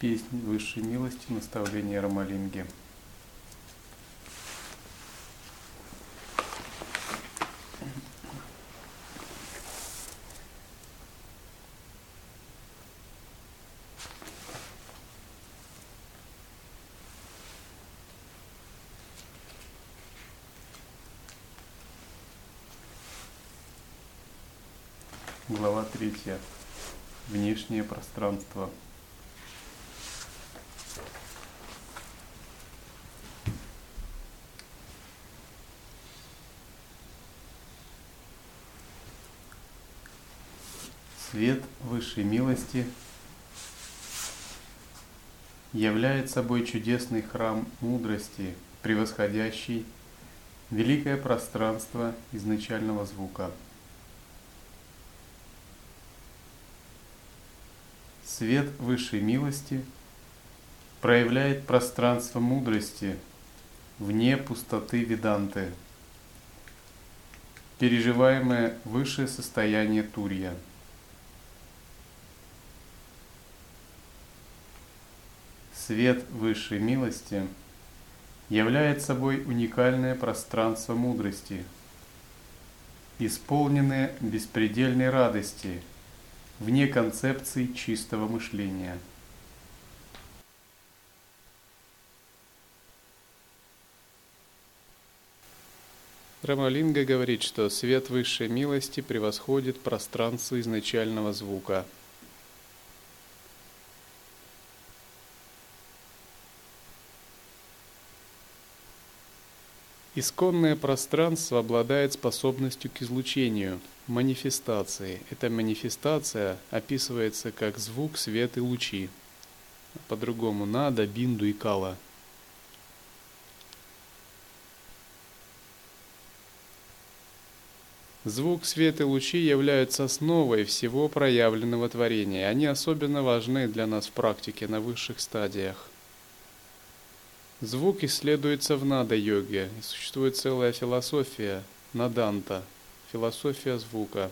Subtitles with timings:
[0.00, 2.64] Песнь высшей милости, наставление Рамалинги.
[25.50, 26.38] Глава третья.
[27.28, 28.70] Внешнее пространство.
[41.30, 41.62] Свет
[42.10, 42.84] высшей милости
[45.72, 49.86] являет собой чудесный храм мудрости, превосходящий
[50.70, 53.50] великое пространство изначального звука–
[58.24, 59.84] Свет высшей милости
[61.00, 63.16] проявляет пространство мудрости
[63.98, 65.68] вне пустоты Веданты,
[67.78, 70.54] переживаемое высшее состояние Турья.
[75.90, 77.48] Свет высшей милости
[78.48, 81.64] являет собой уникальное пространство мудрости,
[83.18, 85.82] исполненное беспредельной радости–
[86.60, 89.00] вне концепции чистого мышления.
[96.42, 101.84] Рамалинга говорит, что свет высшей милости превосходит пространство изначального звука–
[110.20, 115.22] Исконное пространство обладает способностью к излучению, манифестации.
[115.30, 119.08] Эта манифестация описывается как звук, свет и лучи.
[120.08, 121.96] По-другому нада, бинду и кала.
[128.26, 132.46] Звук, свет и лучи являются основой всего проявленного творения.
[132.46, 135.89] Они особенно важны для нас в практике на высших стадиях.
[137.60, 141.62] Звук исследуется в нада-йоге, существует целая философия
[141.92, 142.64] наданта,
[143.12, 144.30] философия звука.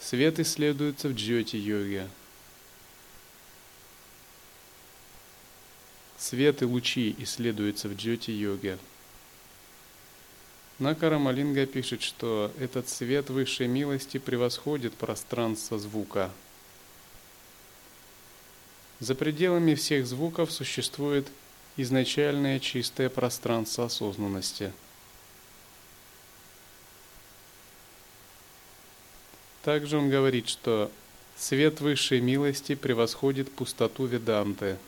[0.00, 2.08] Свет исследуется в джьоти-йоге.
[6.18, 8.78] Свет и лучи исследуются в джьоти-йоге.
[10.80, 16.32] Накарамалинга пишет, что этот свет высшей милости превосходит пространство звука.
[18.98, 21.28] За пределами всех звуков существует
[21.76, 24.72] изначальное чистое пространство осознанности.
[29.62, 30.90] Также он говорит, что
[31.36, 34.78] свет высшей милости превосходит пустоту Веданты.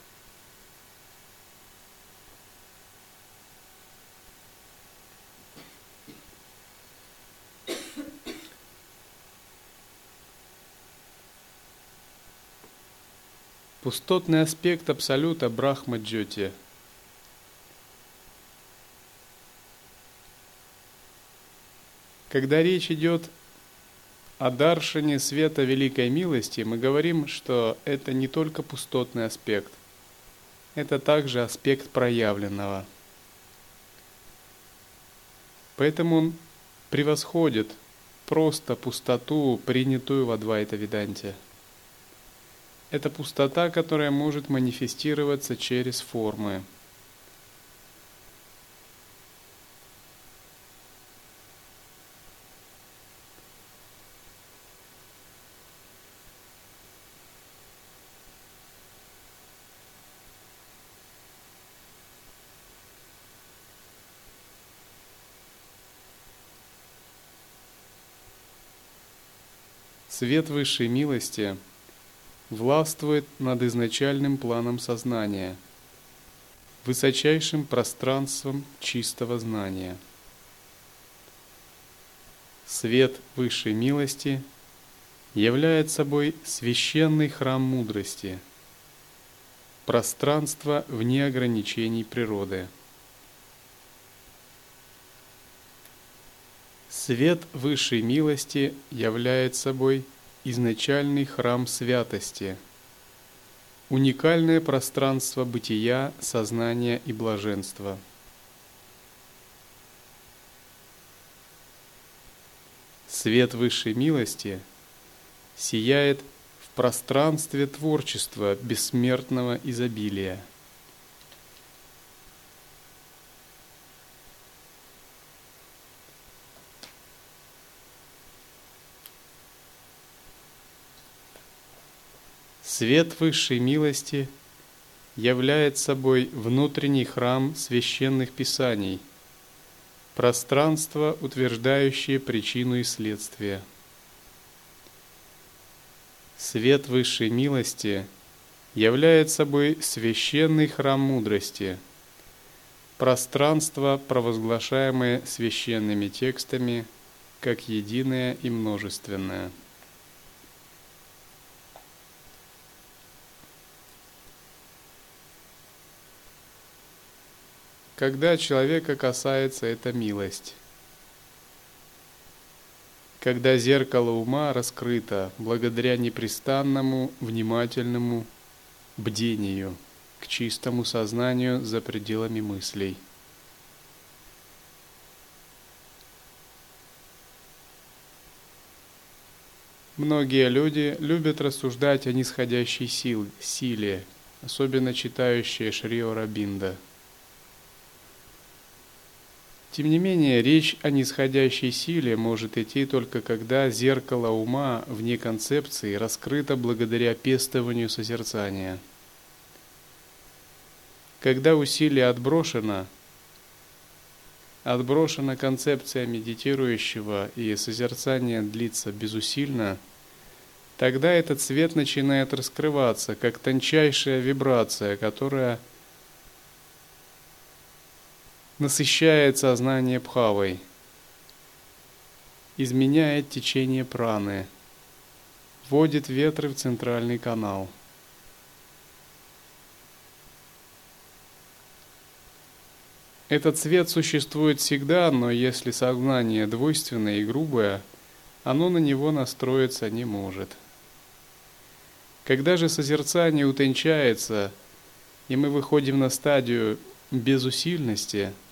[13.81, 15.97] Пустотный аспект Абсолюта Брахма
[22.29, 23.29] Когда речь идет
[24.37, 29.71] о даршине света великой милости, мы говорим, что это не только пустотный аспект,
[30.75, 32.85] это также аспект проявленного.
[35.75, 36.33] Поэтому он
[36.91, 37.71] превосходит
[38.27, 41.33] просто пустоту, принятую в Адвайта Веданте.
[42.91, 46.63] Это пустота, которая может манифестироваться через формы–
[70.19, 71.55] Свет высшей милости
[72.49, 75.55] властвует над изначальным планом сознания,
[76.85, 79.95] высочайшим пространством чистого знания.
[82.67, 84.43] Свет высшей милости
[85.35, 88.39] являет собой священный храм мудрости,
[89.85, 92.67] пространство вне ограничений природы.
[96.99, 100.03] Свет высшей милости является собой
[100.43, 102.57] изначальный храм святости,
[103.89, 107.97] уникальное пространство бытия, сознания и блаженства.
[113.07, 114.59] Свет высшей милости
[115.55, 116.19] сияет
[116.59, 120.37] в пространстве творчества бессмертного изобилия.
[132.79, 134.29] Свет высшей милости
[135.17, 139.01] является собой внутренний храм священных писаний,
[140.15, 143.61] пространство, утверждающее причину и следствие–
[146.37, 148.05] Свет высшей милости
[148.73, 151.77] является собой священный храм мудрости,
[152.97, 156.85] пространство, провозглашаемое священными текстами,
[157.41, 159.51] как единое и множественное.
[167.99, 170.55] Когда человека касается эта милость,
[173.19, 178.25] когда зеркало ума раскрыто благодаря непрестанному внимательному
[178.95, 179.75] бдению
[180.21, 182.95] к чистому сознанию за пределами мыслей.
[189.97, 194.05] Многие люди любят рассуждать о нисходящей сил, силе,
[194.41, 196.77] особенно читающие Шрио Рабинда–
[199.71, 205.93] тем не менее, речь о нисходящей силе может идти только когда зеркало ума вне концепции
[205.93, 208.79] раскрыто благодаря пестованию созерцания.
[211.19, 212.87] Когда усилие отброшено,
[214.63, 219.77] отброшена концепция медитирующего и созерцание длится безусильно,
[220.77, 225.59] тогда этот свет начинает раскрываться, как тончайшая вибрация, которая–
[228.59, 230.59] насыщает сознание пхавой,
[232.57, 234.45] изменяет течение праны,
[235.69, 237.69] вводит ветры в центральный канал.
[243.29, 247.81] Этот цвет существует всегда, но если сознание двойственное и грубое,
[248.43, 250.49] оно на него настроиться не может.
[252.25, 254.51] Когда же созерцание утончается,
[255.29, 256.77] и мы выходим на стадию
[257.11, 258.33] безусильности–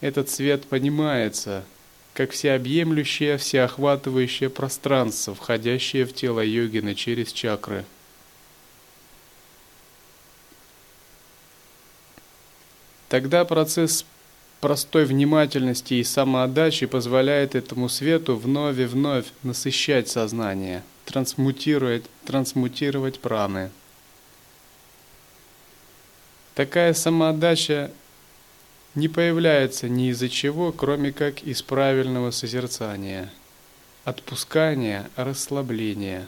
[0.00, 1.64] этот свет понимается
[2.12, 7.84] как всеобъемлющее, всеохватывающее пространство, входящее в тело йогина через чакры.
[13.08, 14.06] Тогда процесс
[14.60, 23.70] простой внимательности и самоотдачи позволяет этому свету вновь и вновь насыщать сознание, трансмутировать, трансмутировать праны.
[26.54, 27.90] Такая самоотдача
[28.96, 33.30] не появляется ни из-за чего, кроме как из правильного созерцания,
[34.04, 36.26] отпускания, расслабления.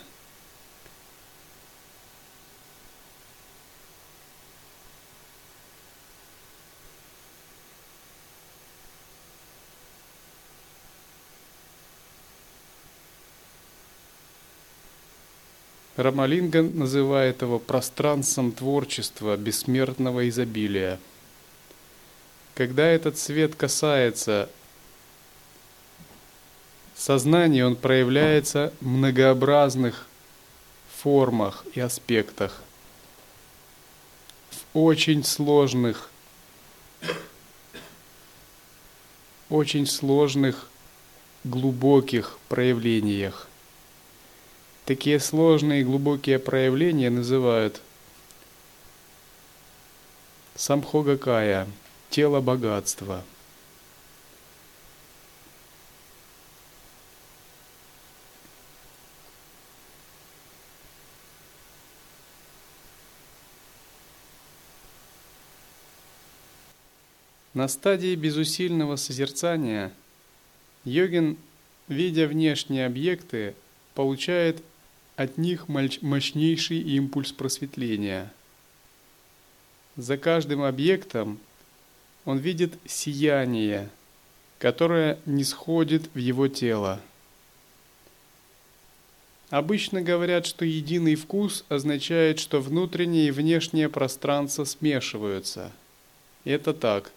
[15.97, 21.01] Рамалинган называет его пространством творчества бессмертного изобилия–
[22.59, 24.51] когда этот свет касается
[26.97, 30.09] сознания, он проявляется в многообразных
[31.01, 32.61] формах и аспектах,
[34.51, 36.11] в очень сложных,
[39.51, 40.69] очень сложных,
[41.45, 43.47] глубоких проявлениях.
[44.85, 47.81] Такие сложные и глубокие проявления называют
[50.57, 51.69] самхогакая–
[52.11, 53.25] тело богатства.
[67.55, 69.93] На стадии безусильного созерцания
[70.85, 71.37] йогин,
[71.89, 73.55] видя внешние объекты,
[73.95, 74.63] получает
[75.17, 78.33] от них мощнейший импульс просветления.
[79.97, 81.41] За каждым объектом
[82.29, 83.89] он видит сияние,
[84.59, 87.01] которое не сходит в его тело.
[89.49, 95.73] Обычно говорят, что единый вкус означает, что внутреннее и внешнее пространство смешиваются.
[96.45, 97.13] Это так.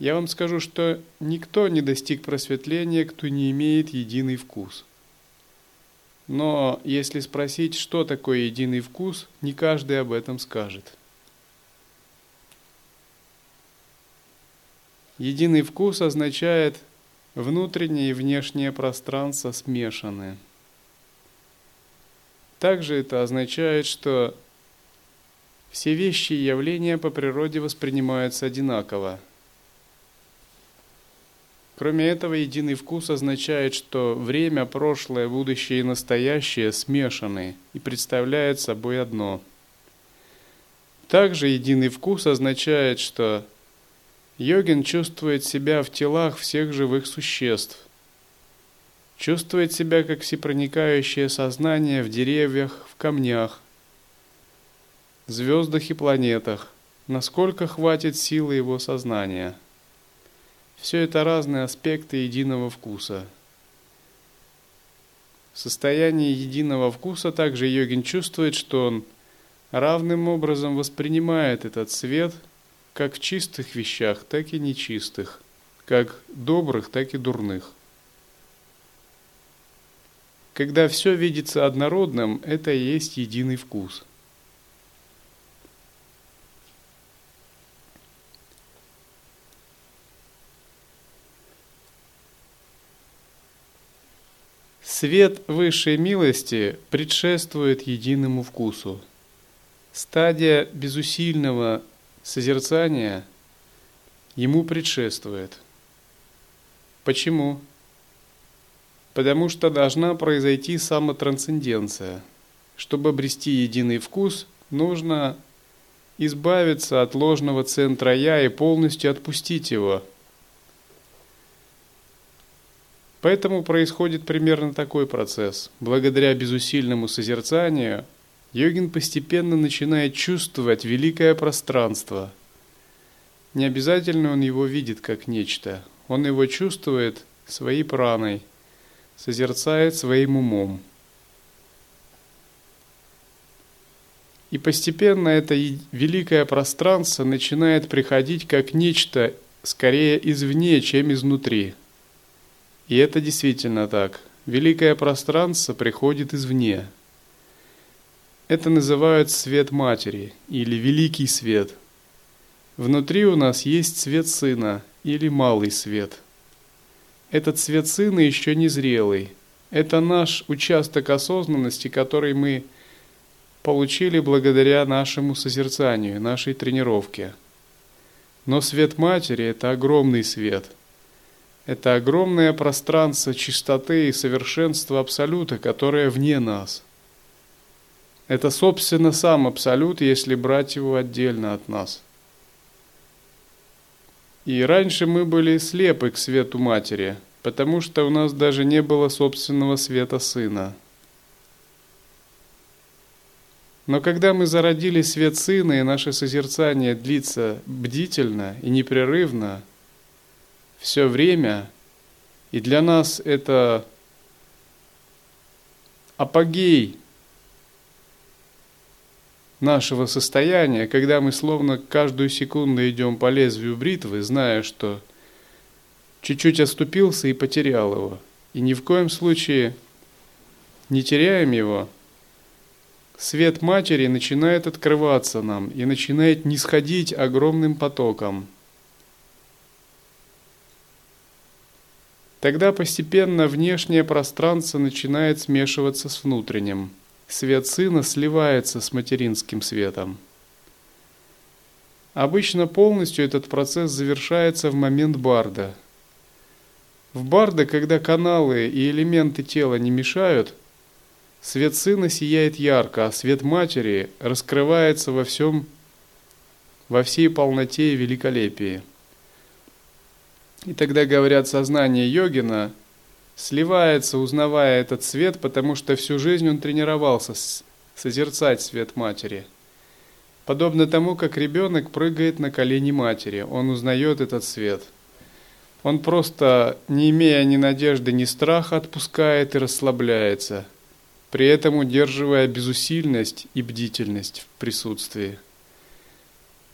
[0.00, 4.84] Я вам скажу, что никто не достиг просветления, кто не имеет единый вкус.
[6.26, 10.96] Но если спросить, что такое единый вкус, не каждый об этом скажет.
[15.18, 16.78] Единый вкус означает
[17.34, 20.36] внутреннее и внешнее пространство смешаны.
[22.58, 24.34] Также это означает, что
[25.70, 29.20] все вещи и явления по природе воспринимаются одинаково.
[31.76, 39.00] Кроме этого, единый вкус означает, что время, прошлое, будущее и настоящее смешаны и представляют собой
[39.00, 39.42] одно.
[41.08, 43.44] Также единый вкус означает, что
[44.38, 47.78] йогин чувствует себя в телах всех живых существ,
[49.16, 53.60] чувствует себя как всепроникающее сознание в деревьях, в камнях,
[55.26, 56.72] звездах и планетах,
[57.06, 59.54] насколько хватит силы его сознания–
[60.76, 63.26] все это разные аспекты единого вкуса.
[65.52, 69.04] В состоянии единого вкуса также йогин чувствует, что он
[69.70, 72.34] равным образом воспринимает этот свет
[72.96, 75.42] как в чистых вещах, так и нечистых,
[75.84, 77.70] как добрых, так и дурных.
[80.54, 84.02] Когда все видится однородным, это и есть единый вкус–
[94.82, 99.02] Свет высшей милости предшествует единому вкусу.
[99.92, 101.82] Стадия безусильного
[102.26, 103.24] созерцания
[104.34, 105.58] ему предшествует.
[107.04, 107.60] Почему?
[109.14, 112.22] Потому что должна произойти самотрансценденция.
[112.76, 115.36] Чтобы обрести единый вкус, нужно
[116.18, 120.02] избавиться от ложного центра «я» и полностью отпустить его–
[123.22, 125.72] Поэтому происходит примерно такой процесс.
[125.80, 128.04] Благодаря безусильному созерцанию
[128.56, 132.32] йогин постепенно начинает чувствовать великое пространство.
[133.54, 135.84] Не обязательно он его видит как нечто.
[136.08, 138.42] Он его чувствует своей праной,
[139.16, 140.80] созерцает своим умом.
[144.50, 145.54] И постепенно это
[145.92, 151.74] великое пространство начинает приходить как нечто скорее извне, чем изнутри–
[152.88, 154.20] и это действительно так.
[154.46, 156.86] Великое пространство приходит извне.
[158.48, 161.74] Это называют свет матери или великий свет.
[162.76, 166.18] Внутри у нас есть свет сына или малый свет.
[167.30, 169.30] Этот свет сына еще не зрелый.
[169.70, 172.64] Это наш участок осознанности, который мы
[173.62, 177.34] получили благодаря нашему созерцанию, нашей тренировке.
[178.44, 180.66] Но свет матери– это огромный свет–
[181.66, 186.84] это огромное пространство чистоты и совершенства Абсолюта, которое вне нас.
[188.28, 192.02] Это, собственно, сам Абсолют, если брать его отдельно от нас.
[194.44, 199.08] И раньше мы были слепы к свету Матери, потому что у нас даже не было
[199.08, 200.74] собственного света Сына.
[203.86, 209.62] Но когда мы зародили свет Сына, и наше созерцание длится бдительно и непрерывно–
[210.78, 211.70] все время,
[212.52, 213.84] и для нас это
[216.16, 216.96] апогей
[219.60, 225.00] нашего состояния, когда мы словно каждую секунду идем по лезвию бритвы, зная, что
[226.22, 228.18] чуть-чуть оступился и потерял его.
[228.52, 229.74] И ни в коем случае
[230.88, 231.88] не теряем его.
[233.16, 238.46] Свет матери начинает открываться нам и начинает нисходить огромным потоком–
[242.46, 246.90] Тогда постепенно внешнее пространство начинает смешиваться с внутренним.
[247.28, 250.18] Свет сына сливается с материнским светом.
[252.14, 255.74] Обычно полностью этот процесс завершается в момент барда.
[257.12, 260.54] В барда, когда каналы и элементы тела не мешают,
[261.42, 265.66] свет сына сияет ярко, а свет матери раскрывается во всем,
[266.88, 268.82] во всей полноте и великолепии.
[270.64, 272.72] И тогда, говорят, сознание йогина
[273.36, 277.34] сливается, узнавая этот свет, потому что всю жизнь он тренировался
[277.94, 279.46] созерцать свет матери.
[280.46, 284.82] Подобно тому, как ребенок прыгает на колени матери, он узнает этот свет.
[285.82, 290.64] Он просто, не имея ни надежды, ни страха, отпускает и расслабляется,
[291.30, 295.38] при этом удерживая безусильность и бдительность в присутствии.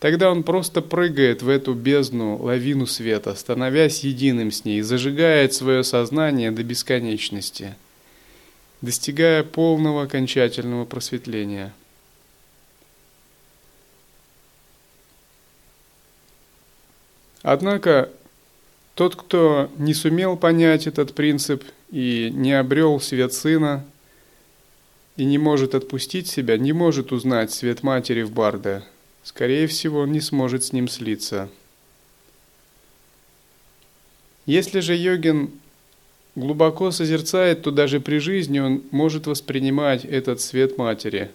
[0.02, 5.84] Тогда он просто прыгает в эту бездну, лавину света, становясь единым с ней, зажигает свое
[5.84, 7.76] сознание до бесконечности,
[8.80, 11.72] достигая полного окончательного просветления.
[17.42, 18.10] Однако
[18.96, 23.84] тот, кто не сумел понять этот принцип и не обрел свет Сына,
[25.16, 28.82] и не может отпустить себя, не может узнать свет матери в Барде.
[29.22, 31.48] Скорее всего, он не сможет с ним слиться.
[34.46, 35.50] Если же йогин
[36.34, 41.30] глубоко созерцает, то даже при жизни он может воспринимать этот свет матери.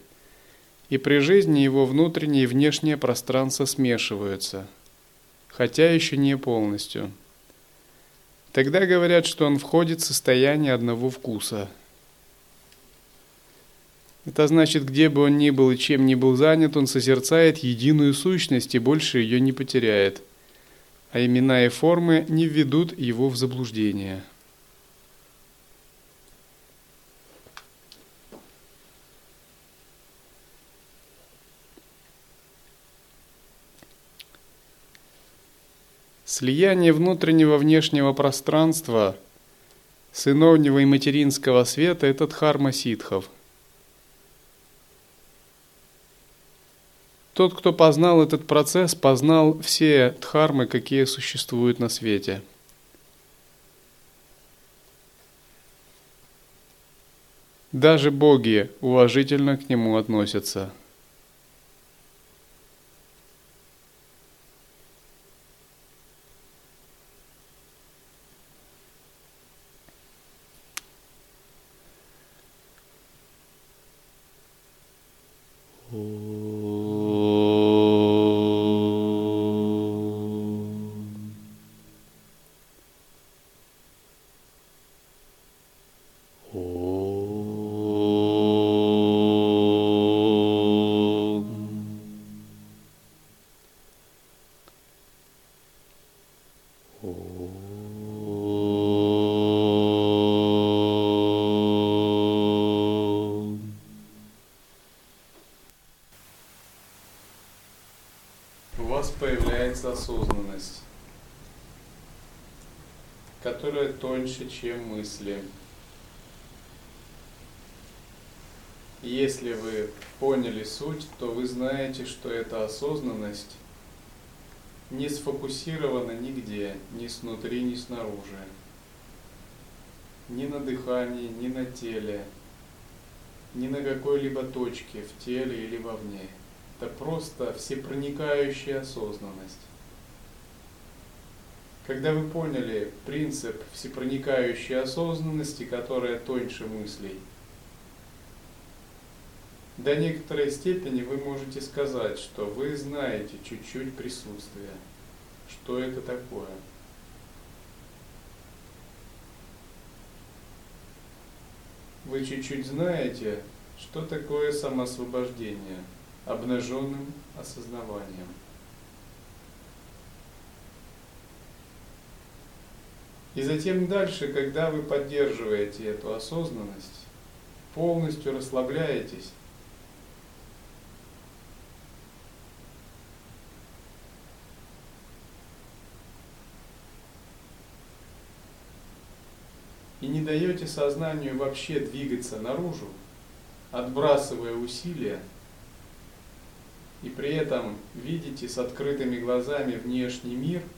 [0.89, 4.67] И при жизни его внутреннее и внешнее пространство смешиваются,
[5.47, 7.11] хотя еще не полностью.
[8.51, 11.69] Тогда говорят, что он входит в состояние одного вкуса.
[14.27, 18.13] Это значит, где бы он ни был и чем ни был занят, он созерцает единую
[18.13, 20.21] сущность и больше ее не потеряет–
[21.11, 24.23] а имена и формы не введут его в заблуждение.
[36.25, 39.17] Слияние внутреннего внешнего пространства,
[40.11, 43.29] сыновнего и материнского света– это дхарма ситхов–
[47.37, 52.41] Тот, кто познал этот процесс, познал все дхармы, какие существуют на свете.
[57.71, 60.73] Даже боги уважительно к нему относятся–
[109.85, 110.83] осознанность,
[113.41, 115.43] которая тоньше, чем мысли.
[119.01, 123.55] Если вы поняли суть, то вы знаете, что эта осознанность
[124.91, 128.45] не сфокусирована нигде, ни снутри, ни снаружи.
[130.29, 132.23] Ни на дыхании, ни на теле,
[133.55, 136.27] ни на какой-либо точке в теле или вовне.
[136.79, 139.57] Это просто всепроникающая осознанность.
[141.87, 147.19] Когда вы поняли принцип всепроникающей осознанности, которая тоньше мыслей,
[149.77, 154.71] до некоторой степени вы можете сказать, что вы знаете чуть-чуть присутствие,
[155.49, 156.49] что это такое.
[162.05, 163.41] Вы чуть-чуть знаете,
[163.79, 165.83] что такое самоосвобождение
[166.27, 168.27] обнаженным осознаванием.
[173.35, 177.05] И затем дальше, когда вы поддерживаете эту осознанность,
[177.75, 179.31] полностью расслабляетесь,
[190.01, 192.87] и не даете сознанию вообще двигаться наружу,
[193.71, 195.19] отбрасывая усилия,
[197.03, 200.61] и при этом видите с открытыми глазами внешний мир–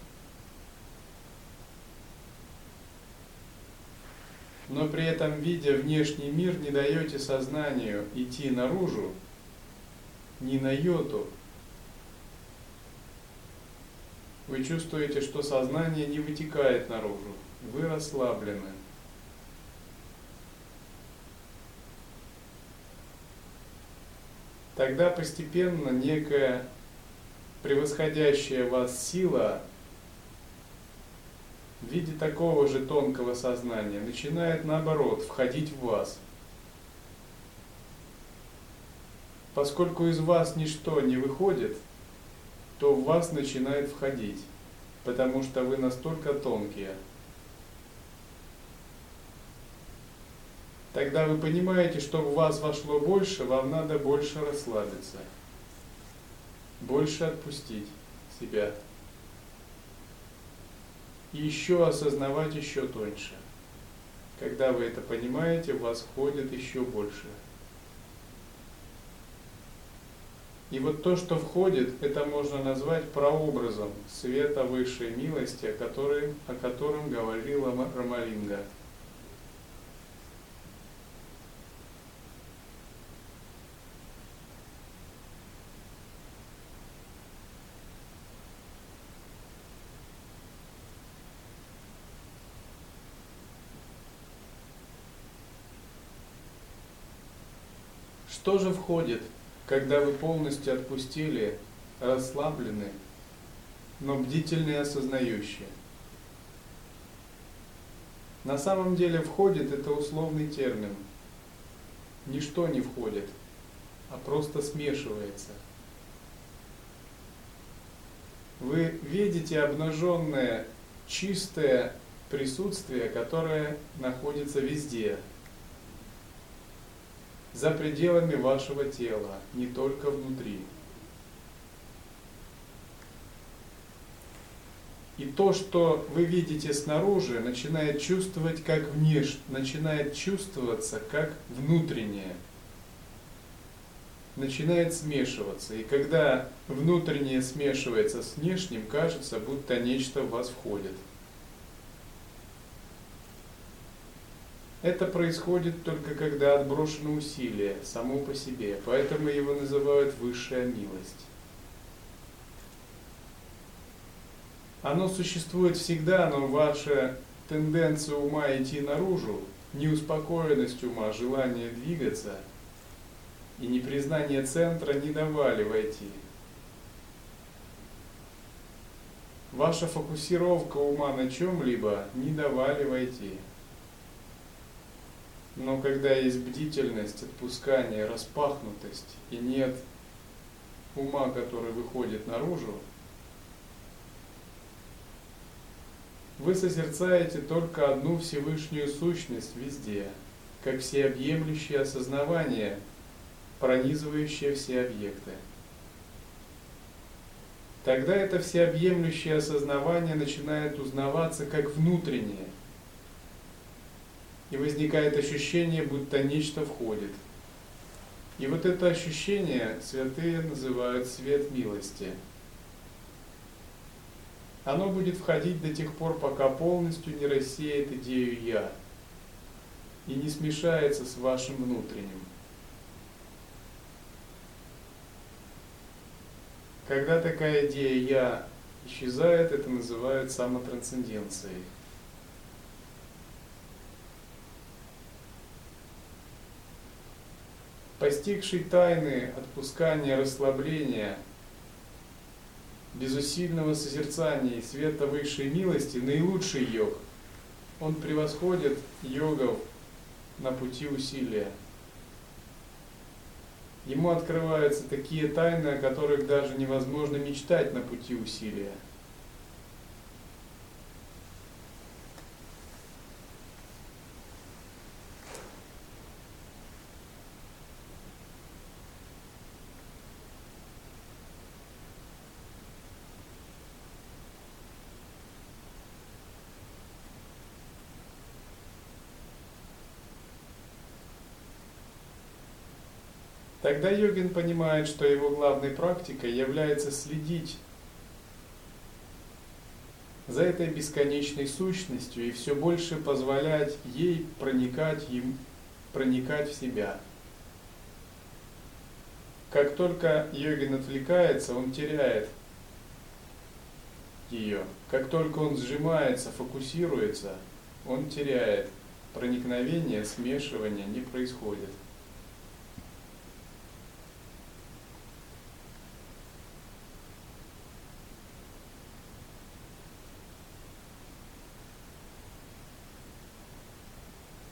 [4.69, 9.11] но при этом, видя внешний мир, не даете сознанию идти наружу
[10.39, 11.27] ни на йоту.
[14.47, 17.35] Вы чувствуете, что сознание не вытекает наружу,
[17.73, 18.69] вы расслаблены.
[24.79, 26.65] Тогда постепенно некая
[27.63, 29.61] превосходящая вас сила
[31.81, 36.17] в виде такого же тонкого сознания начинает наоборот входить в вас.
[39.53, 41.75] Поскольку из вас ничто не выходит,
[42.79, 44.39] то в вас начинает входить,
[45.03, 46.95] потому что вы настолько тонкие.
[50.93, 55.17] Тогда вы понимаете, что в вас вошло больше, вам надо больше расслабиться,
[56.81, 57.87] больше отпустить
[58.39, 58.73] себя
[61.33, 63.33] и еще осознавать еще тоньше.
[64.39, 67.27] Когда вы это понимаете, в вас входит еще больше.
[70.71, 76.53] И вот то, что входит, это можно назвать прообразом света высшей милости, о, которой, о
[76.53, 78.63] котором говорила Рамалинга.
[98.31, 99.21] Что же входит,
[99.65, 101.57] когда вы полностью отпустили,
[101.99, 102.91] расслаблены,
[103.99, 105.67] но бдительные и осознающие?
[108.43, 110.95] На самом деле входит это условный термин.
[112.25, 113.27] Ничто не входит,
[114.09, 115.49] а просто смешивается.
[118.59, 120.67] Вы видите обнаженное,
[121.07, 121.95] чистое
[122.29, 125.17] присутствие, которое находится везде,
[127.53, 130.59] за пределами вашего тела, не только внутри.
[135.19, 142.35] И то, что вы видите снаружи, начинает чувствовать как внешне, начинает чувствоваться как внутреннее.
[144.37, 145.75] Начинает смешиваться.
[145.75, 150.93] И когда внутреннее смешивается с внешним, кажется, будто нечто в вас входит.
[154.81, 161.25] Это происходит только когда отброшено усилие само по себе, поэтому его называют высшая милость.
[164.81, 167.17] Оно существует всегда, но ваша
[167.49, 169.41] тенденция ума идти наружу,
[169.73, 172.37] неуспокоенность ума, желание двигаться
[173.59, 176.09] и непризнание центра не давали войти.
[179.51, 183.33] Ваша фокусировка ума на чем-либо не давали войти.
[185.59, 189.75] Но когда есть бдительность, отпускание, распахнутость и нет
[190.95, 192.73] ума, который выходит наружу,
[196.39, 200.07] Вы созерцаете только одну Всевышнюю сущность везде,
[200.63, 202.79] как всеобъемлющее осознавание,
[203.59, 205.31] пронизывающее все объекты.
[207.83, 212.47] Тогда это всеобъемлющее осознавание начинает узнаваться как внутреннее.
[214.51, 217.11] И возникает ощущение, будто нечто входит.
[218.39, 222.07] И вот это ощущение святые называют свет милости–
[224.69, 228.71] оно будет входить до тех пор, пока полностью не рассеет идею «я»
[230.05, 232.21] и не смешается с вашим внутренним.
[236.87, 238.47] Когда такая идея «я»
[238.85, 241.63] исчезает, это называют самотрансценденцией.
[247.99, 251.17] Постигший тайны отпускания, расслабления–
[252.95, 256.97] без усильного созерцания и света высшей милости наилучший йог.
[257.79, 259.57] Он превосходит йогов
[260.39, 261.47] на пути усилия.
[263.85, 268.71] Ему открываются такие тайны, о которых даже невозможно мечтать на пути усилия–
[293.61, 297.57] Тогда йогин понимает, что его главной практикой является следить
[300.27, 305.37] за этой бесконечной сущностью и все больше позволять ей проникать, им,
[305.91, 306.99] проникать в себя.
[309.51, 312.29] Как только йогин отвлекается, он теряет
[314.29, 314.63] ее.
[314.91, 317.35] Как только он сжимается, фокусируется,
[317.85, 318.69] он теряет.
[319.13, 321.69] Проникновение, смешивание не происходит.